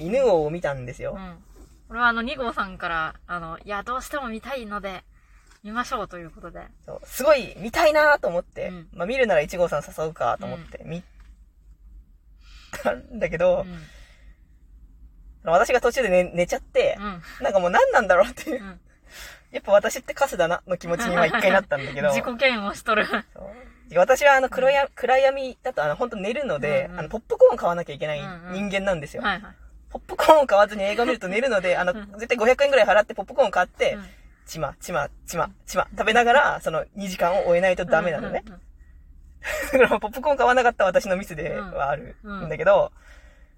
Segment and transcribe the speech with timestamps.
[0.00, 1.14] 犬王を見たんですよ。
[1.16, 1.36] うん。
[1.90, 5.04] 俺はあの2号さんから、あの、いや、どうしても見たいので、
[5.62, 6.60] 見ましょうということで。
[6.84, 11.02] そうすごい見たいなと思って、うんまあ見るなら1号さん誘うかと思って見
[12.82, 13.64] たんだけど
[15.44, 15.50] う、ん。
[15.50, 17.22] 私が途中で寝寝ちゃって、うん。
[17.44, 18.62] なんかもう何なんだろうっていう。
[18.62, 18.80] うん。
[19.52, 22.08] やっぱ私ってカスだなの気持ちには一回なったんだけど。
[22.14, 23.06] 自己嫌悪しとる。
[23.94, 29.22] 私はあの黒や、暗闇だとあの本当寝るので、うんうんあのポップコーン買わなきゃいけないうんうん人間なんですよ。
[29.22, 29.54] はいはい。
[29.92, 32.12] ポップコーンを 買わずに映画を見ると寝るので、あの、うん。
[32.18, 34.06] 絶対500円ぐらい払ってポップコーンを買って、うん。
[34.46, 38.44] ちま、ちま、ちま、ちま、食べながら、その2時間を終えないとダメなのね。
[40.00, 42.92] ポップコーン買わなかった私のミスではあるんだけど、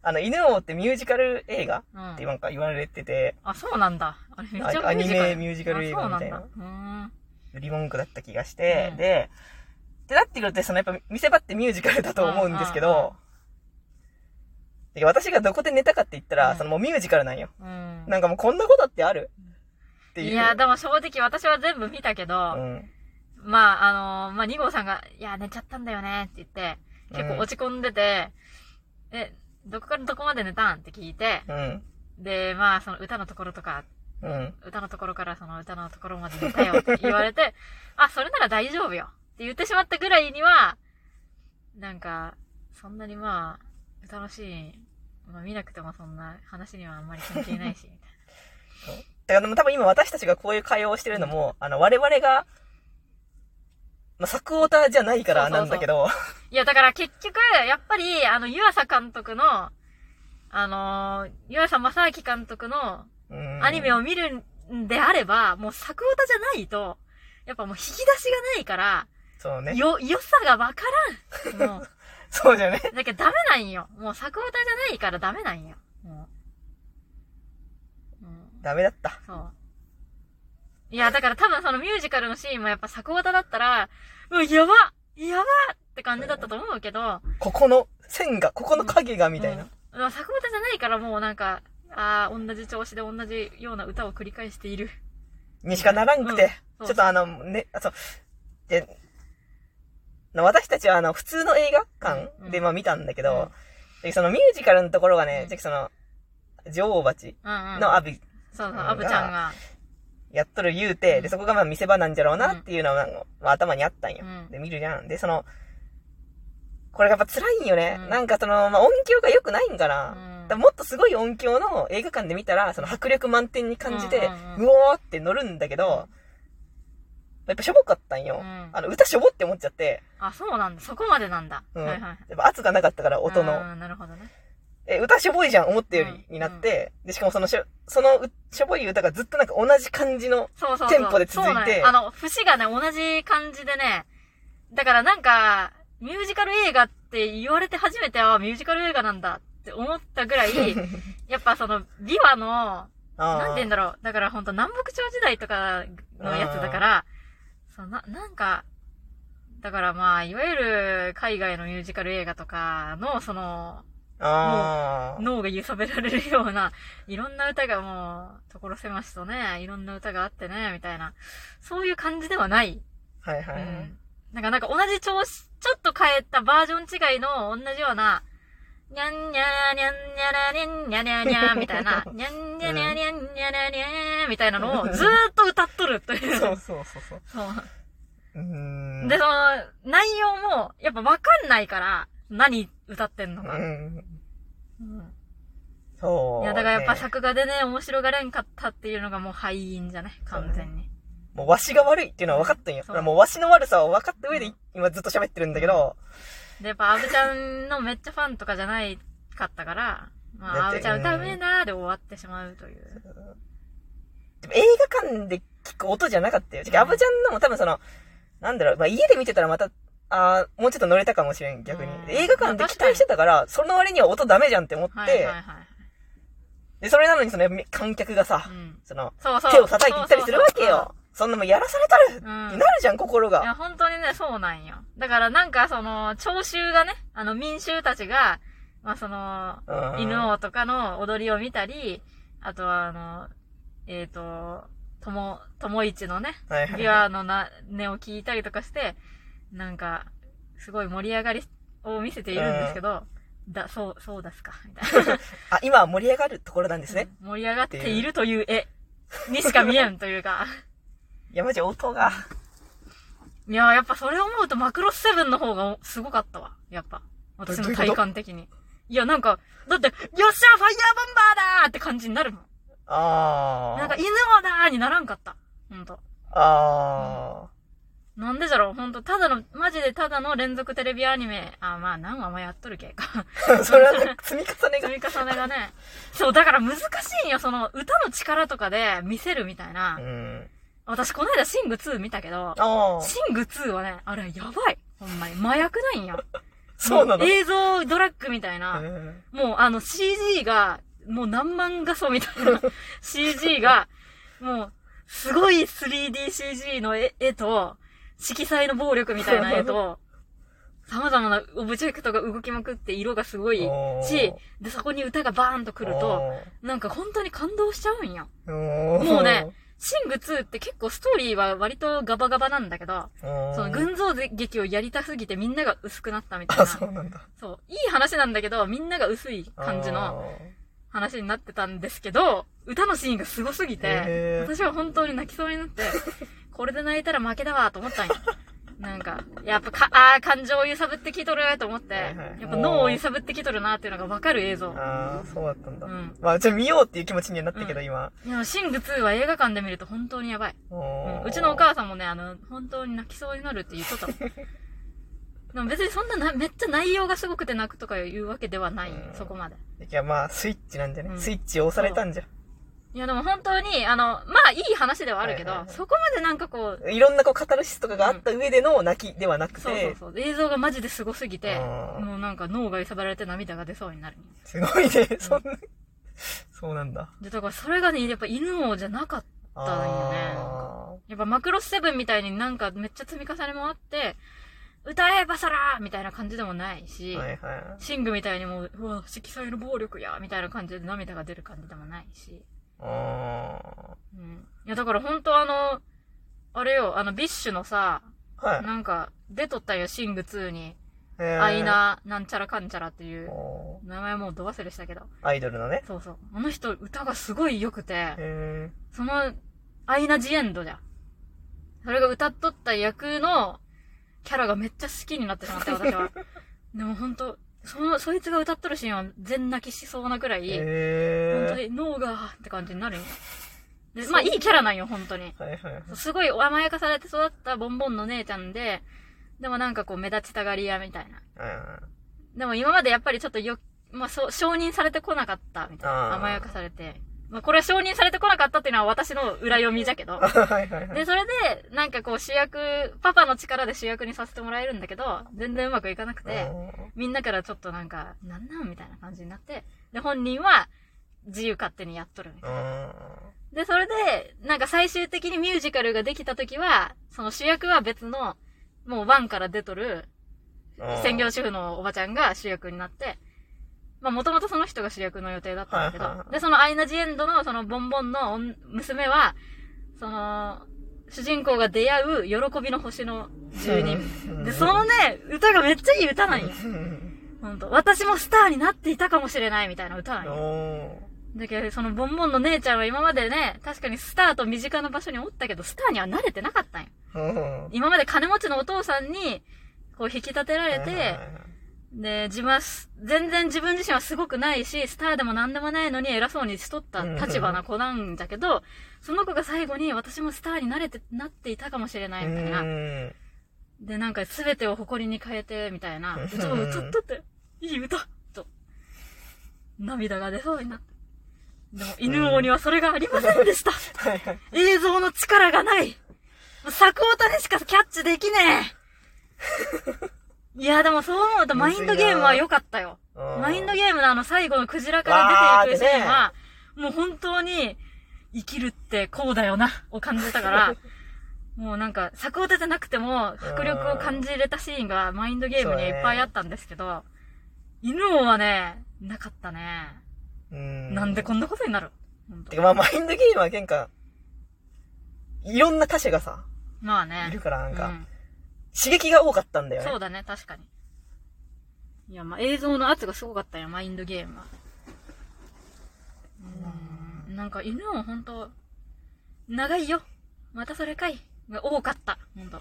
[0.02, 2.14] あの、犬王ってミュージカル映画うん。
[2.14, 4.16] ってなんか言われてて、あ、そうなんだ。
[4.37, 6.42] あれ、めっちゃアニメミュージカル映画みたいな。
[7.54, 8.96] リモンクだった気がして、うん。
[8.96, 9.30] で、
[10.04, 13.14] ってなってくると、そのやっぱ見せ場ってミュージカルだと思うんですけど、
[14.94, 17.50] で私がどこで寝たかって言ったら、うんそのもうミュージカルなんよ。
[17.60, 18.04] うーん。
[18.04, 18.10] うん。
[18.10, 19.30] なんかもうこんなことってある？
[20.10, 20.30] っていう。
[20.30, 22.90] いや、でも正直私は全部見たけど、うん。
[23.36, 23.92] まあ、あ
[24.28, 26.78] のまあ、2号さんが、いや、寝ちゃったんだよねって言って、
[27.10, 28.30] 結構落ち込んでて、
[29.12, 29.34] え、
[29.66, 31.82] どこからどこまで寝たんって聞いて、うん。
[32.18, 33.84] で、まあ、その歌のところとか、
[34.23, 34.54] うん。
[34.64, 37.54] 歌のところからその歌のところまで寝たよって言われて、
[37.96, 40.76] あ、それなら大丈夫よって言ってしまったぐらいには、
[41.76, 42.34] なんか、
[42.80, 43.66] そんなにまあ、
[44.05, 44.74] 歌のシーン、
[45.33, 47.91] まあ見なくてもそんな話にはあんまり関係ないし、み
[48.87, 52.47] たい だからでも多分今私たちがこういう会話をしてるのも、あの、我々が、
[54.19, 56.09] まあ、作オタじゃないからなんだけど、
[56.51, 59.71] いや、だから結局、やっぱり、あの、湯浅監督の、
[60.51, 66.99] あのー、湯浅正明監督のうんアニメを見るんであれば、もう作歌じゃないと、
[67.47, 69.06] やっぱもう引き出しがないから、
[69.38, 69.75] そうね。
[69.75, 70.84] よ、良さがわか
[71.59, 71.69] らん。
[71.69, 71.88] もう。
[72.34, 72.81] そうじゃね。
[72.94, 73.88] だけどダメなんよ。
[73.97, 75.77] もう作歌じゃないからダメなんよ。
[76.03, 76.28] も
[78.22, 78.26] う。
[78.26, 78.60] うん。
[78.60, 79.21] ダメだった。
[79.25, 79.53] そう。
[80.91, 83.88] いや、だから多分そのミュージカルのシーンもやっぱ作歌だったら、
[84.31, 84.75] うわ、やば
[85.16, 89.62] やばって感じだったと思うけど、ここの線が、ここの影がみたいな。
[89.62, 89.98] うん。
[89.98, 94.91] でも作歌じゃないからもうなんか、ああ、同じ調子で同じような歌を繰り返している。
[95.62, 97.92] にしかならんくて、うんちょっとあの、ね、あ、そう、
[98.69, 98.87] で、な
[100.42, 103.50] 私たちはあの、普通の映画館でうんまあ見たんだけど、
[104.02, 105.90] でそのミュージカルのところがねうん、その、
[106.70, 107.80] 女王蜂うんうん。
[107.80, 108.20] のアビ
[108.52, 109.52] そうそう、うんアブちゃんが。
[110.32, 113.06] やっとる言うて、うんで、そこがまあ見せ場なんじゃろうなっていうのが、
[113.40, 114.50] まあ頭にあったんようん。
[114.50, 115.06] で、見るじゃん。
[115.08, 115.44] で、その、
[116.92, 117.98] これがやっぱ辛いんよね。
[118.00, 120.16] うんなんかその、まあ音響が良くないんかな。
[120.28, 126.06] うんもっとすごい音響の映画館で見たら、その迫力満点に感じて、うんうんうんうおーって乗るんだけど、
[127.47, 128.41] やっぱしょぼかったんよ。
[128.41, 130.81] うんあの、歌しょぼって思っちゃって、あ、そうなんだ。
[130.81, 131.62] そこまでなんだ。
[131.75, 132.19] うんはいはい。
[132.28, 133.60] やっぱ圧がなかったから、音の。
[133.60, 134.31] うんなるほどね。
[134.87, 140.88] え、歌しょぼいじゃん、思ったよりうんになって、で、しかもそのしょ、そのうしょぼい歌がずっとなんか同じ感じの、そうそうそう。
[140.91, 144.05] テンポで続いてそうなんよあの、節がね、同じ感じでね、
[144.72, 150.50] だからなんか、ミュージカル映画って言われて初めて、あ、ミュージカル映画なんだって思ったぐらい、
[151.28, 153.99] やっぱその、ビワの、なんて言うんだろう。
[154.03, 155.84] だから本当南北朝時代とか
[156.19, 157.05] のやつだから、
[157.74, 158.64] そう、な、なんか、
[159.60, 163.82] だからまあ、いわゆる海外のミュージカル映画とかの、その、
[165.20, 166.72] 脳が揺さべられるような、
[167.08, 171.14] いろんな歌がもう、所狭しとね、いろんな歌があってね、みたいな、
[171.60, 172.80] そういう感じではない。
[173.22, 173.62] はいはい。
[173.62, 173.98] うん。
[174.32, 178.22] なんか、なんか同じ調子、ちょっと変えたバージョン違いの同じような、
[178.90, 186.38] にゃんにゃーにゃんにゃらにゃんにゃにゃにゃーみたいな、にゃんにゃにゃにゃんにゃらにゃーみたいなのをずーっと歌っとるという。
[186.38, 189.08] そうそうそうそう。
[189.08, 193.56] で、その、内容も、やっぱわかんないから、何歌ってんのか。
[193.56, 194.04] うん。
[194.80, 195.12] うん
[196.00, 200.12] そう、いや、だからやっぱね作画でね、面白がれんかったっていうのがもう敗因じゃない？
[200.24, 200.90] 完全に。
[201.34, 202.84] もうわしが悪いっていうのは分かったんよ。
[203.02, 205.96] もうわしの悪さを分かった上で今ずっと喋ってるんだけど、
[206.60, 208.98] で、やっぱ、アブちゃんのめっちゃファンとかじゃない
[209.34, 213.02] かったから、まあ、アブちゃん歌うめえなーで終わってしまうという。
[214.43, 216.62] でも映画館で聞く音じゃなかったよ。
[216.67, 217.81] うんアブちゃんのも多分その、
[218.40, 219.70] なんだろう、まあ、家で見てたらまた、
[220.11, 221.93] あーもうちょっと乗れたかもしれん、逆に。
[221.93, 225.44] うん映画館で期待してたから、その割には音ダメじゃんって思って、はいはいはい。
[226.81, 228.78] で、それなのにその観客がさう、ん。
[228.84, 229.52] その、そうそう。
[229.52, 230.94] 手を叩いていったりするわけそうそうよ。
[230.94, 232.19] そんなもんやらされたるう。
[232.19, 232.25] うん。
[232.26, 233.55] なるじゃん、心いや、が。
[233.55, 234.76] 本当にね、そうなんよ。
[234.99, 238.40] だからなんかその、聴衆がね、あの民衆たちが、
[238.82, 242.02] まあその、うん犬王とかの踊りを見たり、
[242.40, 243.28] あとはあの、
[243.87, 244.64] えっ、と、
[245.00, 246.34] とも、ともいちのね、
[246.76, 248.96] ビワのな、音を聞いたりとかして、
[249.52, 250.06] なんか、
[250.58, 251.43] すごい盛り上がり
[251.84, 253.05] を見せているんですけど、
[253.49, 255.19] だ、そう、そうですか、みたいな。
[255.50, 257.08] あ、今は盛り上がるところなんですね。
[257.20, 258.66] 盛り上がっているという絵
[259.28, 260.46] にしか見えんというか。
[261.34, 262.12] いや、マジ音が。
[263.48, 266.52] いや、やっぱそれを思うとマクロスセブンの方がすごかったわ。
[266.70, 267.02] やっぱ。
[267.36, 268.48] 私の体感的に。
[268.88, 272.40] いや、なんか、だって、よっしゃファイヤーボンバーだーって感じになるもん。
[272.86, 273.81] あー。
[273.81, 275.34] なんか、犬もだーにならんかった。
[275.70, 275.98] ほんと。
[276.31, 277.48] あ
[278.16, 281.52] なんでじゃろうほんと、ただの、マジでただの連続テレビアニメ。
[281.58, 283.26] あ、まあ、何話もやっとるけか。
[283.48, 283.64] ー。
[283.64, 284.88] それはね、 積み重ねが。
[284.88, 285.72] 積み重ねがね。
[286.12, 286.80] そう、だから難し
[287.25, 290.00] いんよ、その、歌の力とかで見せるみたいなう。
[290.00, 290.50] ん。
[290.86, 292.54] 私、この間、シング2見たけど。
[293.02, 294.78] シング2はね、あれ、やばい。
[295.00, 295.34] ほんまに。
[295.34, 296.22] 麻薬ないんよ。
[296.76, 298.81] そうなのも映像ドラッグみたいな。
[298.81, 302.60] うんもう、あの、CG が、もう何万画素みたいな
[303.00, 303.88] CG が、
[304.40, 304.72] もう、
[305.06, 307.76] すごい 3DCG の絵絵と、
[308.19, 309.98] 色彩の暴力みたいな絵と、
[310.87, 313.58] 様々なオブジェクトが動きまくって色がすごい
[314.02, 316.20] し、で、そこに歌がバーンと来ると、
[316.62, 318.28] なんか本当に感動しちゃうんよ。
[318.46, 319.46] おー、もうね、
[319.84, 323.26] シング2って結構ストーリーは割とガバガバなんだけど、そ
[323.64, 326.62] の群像劇をやりたすぎてみんなが薄くなったみたいな。
[326.62, 327.20] あ、そうなんだ。
[327.38, 327.58] そう。
[327.69, 330.25] いい話なんだけど、みんなが薄い感じの
[330.88, 335.82] 話になってたんですけど、歌のシーンがすごすぎて私は本当に泣きそうになって、
[336.50, 338.14] これで泣いたら負けだわと思ったんよ。
[338.79, 344.73] なんか、やっぱか、あー、感情を揺さぶってきとると思って、はいはいやっぱ脳を揺さぶってきとるなっていうのがわかる映像。
[344.76, 345.87] ああ、そうだったんだ。
[345.87, 348.12] うんまあ、じゃあ見ようっていう気持ちにはなったけど、うん今。
[348.25, 350.56] でも、シング2は映画館で見ると本当にやばい。
[350.71, 354.06] おうんーうちのお母さんもね、あの、本当に泣きそうになるって言っとった。
[355.55, 359.55] でも別にそんなな、めっちゃ内容がすごくて泣くとかいうわけではない、うんそこまで。
[359.55, 362.25] いや、まあ、スイッチなんじゃね、うんスイッチ押されたんじゃ。
[362.94, 374.17] いやでも本当に、あの、まあいい話ではあるけど、はいはいはいそこまでなんかこう、いろんなこう、カタルシスとかがあった上での泣きではなくて、そうそうそう、映像がマジですごすぎて、もうなんか脳が揺さばられて涙が出そうになる。
[374.44, 375.58] すごいね、そんな、
[376.52, 377.11] そうなんだ。
[377.20, 379.25] で、だからそれがね、やっぱ犬王じゃなかっ
[379.56, 380.35] たんよね。
[380.37, 384.14] あやっぱマクロスセブンみたいになんかめっちゃ積み重ねもあって、
[384.85, 387.82] 歌えばさらーみたいな感じでもないし、ーはいはい。
[387.82, 392.44] シングみたいにもう、うわ、色彩の暴力やみたいな感じで涙が出る感じでもないし。
[392.84, 394.46] あうん。
[394.66, 395.81] いや、だから本当あの、
[396.52, 398.62] あれよ、あの、 BiSH のさ、ーはい。
[398.62, 400.76] なんか、出とったよ、 SING 2に。
[401.19, 405.02] アイナ、なんちゃらかんちゃらっていう、お名前もうど忘れしたけど。
[405.02, 405.82] ーアイドルのね。
[405.86, 406.16] そうそう。
[406.34, 409.32] あの人、歌がすごい良くて、へその、
[409.87, 410.78] アイナ・ジ・エンドじゃん。
[411.84, 413.60] それが歌っとった役の、
[414.25, 416.10] キャラがめっちゃ好きになってしまって、私は。
[416.75, 421.46] でも本当その、そいつが歌っとるシーンは全泣きしそうなくらい、ー。
[421.49, 423.06] 本当へに脳が、って感じになるんよ。
[423.94, 425.32] で、まあいいキャラなんよ、本当に。
[425.32, 425.43] ー。
[425.43, 425.82] はいはい。
[425.94, 428.82] すごい甘やかされて育ったボンボンの姉ちゃんで、
[429.40, 431.22] でもなんかこう目立ちたがり屋みたいな。
[431.44, 431.94] うん
[432.38, 433.58] でも今までやっぱりちょっとよ、
[433.93, 436.14] まあそう、承認されてこなかったみたいな。
[436.14, 437.00] 甘やかされて。
[437.31, 440.19] まあこれは承認されてこなかったっていうのは私の裏読みじゃけど。
[440.21, 440.88] はいはいはい。
[440.94, 446.50] で、それで、なんかこう主役、パパの力で主役にさせてもらえるんだけど、全然うまくいかなくて、
[446.94, 450.69] みんなからちょっとなんか、なんなんみたいな感じになって、で、本人は
[451.26, 452.61] 自由勝手にやっとるみたいな。
[452.61, 453.55] うん。
[453.55, 458.37] で、それで、なんか最終的にミュージカルができた時は、その主役は別の、
[458.87, 460.15] もうワンから出とる、うん
[461.05, 463.17] 専業主婦のおばちゃんが主役になって、
[464.04, 469.34] まあもともとその人が主役の予定だったんだけど、はいはいはいで、そのアイナ・ジ・エンドのそのボンボンの女娘は、
[469.99, 470.61] その、
[471.08, 473.96] 主人公が出会う喜びの星の住人。
[474.28, 474.90] うんで、そのね、
[475.30, 476.50] 歌がめっちゃいい歌なんよ。
[477.40, 477.70] ほんと。
[477.70, 480.32] 私もスターになっていたかもしれないみたいな歌なんよ。
[480.34, 481.02] お
[481.37, 486.88] だけど、そのボンボンの姉ちゃんは今までね、確かにスターと身近な場所におったけど、スターには慣れてなかったんよ。
[487.14, 487.68] ー。
[487.73, 489.42] 今まで金持ちのお父さんに、
[489.96, 491.18] こう引き立てられて、
[491.94, 498.62] で、自分はす、全然自分自身はすごくないし、スターでも何でもないのに偉そうにしとった立場な子なんだけど、
[499.00, 502.60] その子が最後に私もスターになれて、なっていたかもしれないみたいな。
[502.60, 503.14] うん
[503.80, 507.22] で、なんか全てを誇りに変えて、みたいなうん歌を歌っとって、
[507.60, 508.46] いい歌と、
[509.78, 510.94] 涙が出そうになって。
[511.74, 513.72] でも、犬王にはそれがありませんでした。
[513.72, 514.38] はいはい。
[514.52, 515.96] 映像の力がない。
[516.70, 518.72] 作オタでしかキャッチできね
[520.08, 520.13] え。
[520.56, 522.99] いや、でもそう思うとマインドゲームは良かったよ。
[523.40, 526.32] マインドゲームのあの最後のクジラから出ていくシーンは、
[526.76, 527.76] もう本当に
[528.34, 530.75] 生きるってこうだよな、を感じたから、
[531.56, 537.04] もうなんか、作オタじゃなくても迫力を感じれたシーンがマインドゲームにいっぱいあったんですけど、
[537.82, 539.88] 犬王はね、なかったね。
[540.50, 540.94] うん。
[540.94, 541.90] なんでこんなことになる？
[542.49, 543.88] てかまあ、マインドゲームは喧嘩、
[545.44, 546.44] いろんな他者がさ、
[546.80, 547.26] まあね。
[547.28, 548.06] いるからなんか、うん
[548.76, 549.88] 刺激が多かったんだよね。
[549.88, 550.62] そうだね、確かに。
[552.11, 554.45] いや、まあ、映像の圧がすごかったよ、マインドゲームは。
[557.28, 557.37] うん。
[557.37, 558.50] なんか犬もほんと、
[559.49, 560.02] 長いよ。
[560.52, 561.19] またそれかい。
[561.50, 562.19] が多かった。
[562.37, 562.61] ほんと。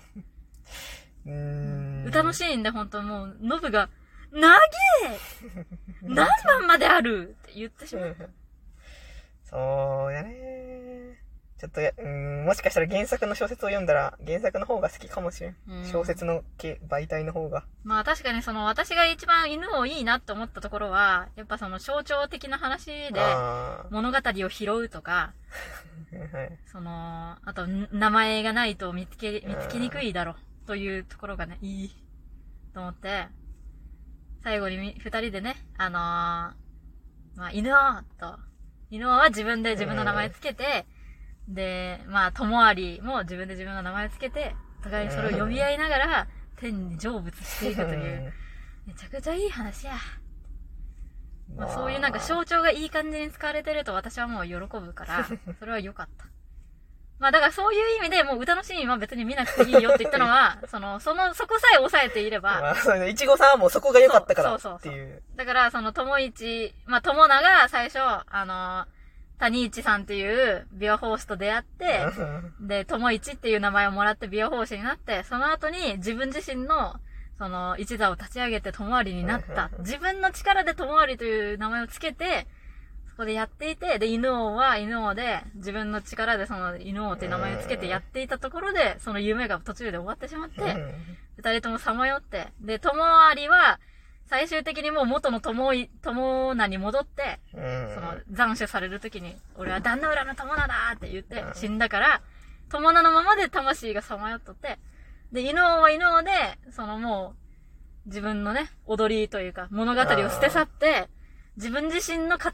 [1.26, 2.06] うーん。
[2.06, 3.90] 歌のシーンでほんともう、ノブが、
[4.32, 5.20] 長え
[6.02, 8.16] 何番まであるって言ってしまう。
[9.44, 10.73] そうやね。
[11.64, 15.56] ちょっとや、うーん、もしかしたら原作の小説を読んだら、原作の方が好きかもしれん。
[15.70, 17.64] うん小説の系媒体の方が。
[17.86, 25.32] まあ確かにその私が一番犬をいいなって思ったところは、やっぱその象徴的な話であ物語を拾うとか、
[26.34, 26.38] あ。
[26.38, 26.60] はい。
[26.70, 30.36] その、あとん名前がないと見つけ、見つけにくいだろ
[30.68, 31.92] というところがね、いい
[32.74, 33.28] と思って、
[34.44, 38.38] 最後にみ二人でね、あのー、まあ犬王と、
[38.92, 40.86] 犬王は自分で自分の名前つけて、
[41.48, 48.34] で、まあ、友ありも自分で自分の名前つけて、お互いにそれを呼び合いながら、天に成仏していくという、
[48.86, 49.94] めちゃくちゃいい話や。
[51.56, 55.28] まあ、そういうなんか象徴がいい感じに使われてると私はもう喜ぶから、
[55.60, 56.26] それは良かった。
[57.20, 63.08] まあだからそういう意味でもう歌のシーンは別に見なくていいよって言ったのは、 その、その、そこさえ抑えていれば、まあ、そうね。
[63.10, 65.24] いちごさんはもうそこが良かったからそうそうそうそうっていう。
[65.36, 68.88] だからその友一、まあ友名が最初、あの、
[69.44, 72.00] 谷一さんっていう美容法師と出会って、
[72.62, 76.96] で、友一っていう名前をもらって美容法師になって、その後に自分自身の、
[77.38, 79.70] その、一座を立ち上げて友ありになった。
[79.80, 82.48] 自分の力で友ありという名前をつけて、
[83.10, 90.62] そこでやっていて、で、犬王は犬王で、自分の力でその犬王っていう名前をつけてやっていたところで、その夢が途中で終わってしまって、
[91.36, 93.80] 二人ともさまよって、で、友ありは、
[94.28, 97.94] 最終的にもう元の友い、友名に戻って、うん。
[97.94, 102.22] その、斬首されるときに、俺は旦那裏の友名だって言ってうん死んだから、
[102.70, 104.80] 友名のままで魂がさまよっとって、
[105.32, 106.32] で、犬王は犬王で、
[106.72, 107.36] そのも
[108.06, 111.10] う、自分のね、踊りというか、物語を捨て去って、
[111.58, 112.50] 自分自身の語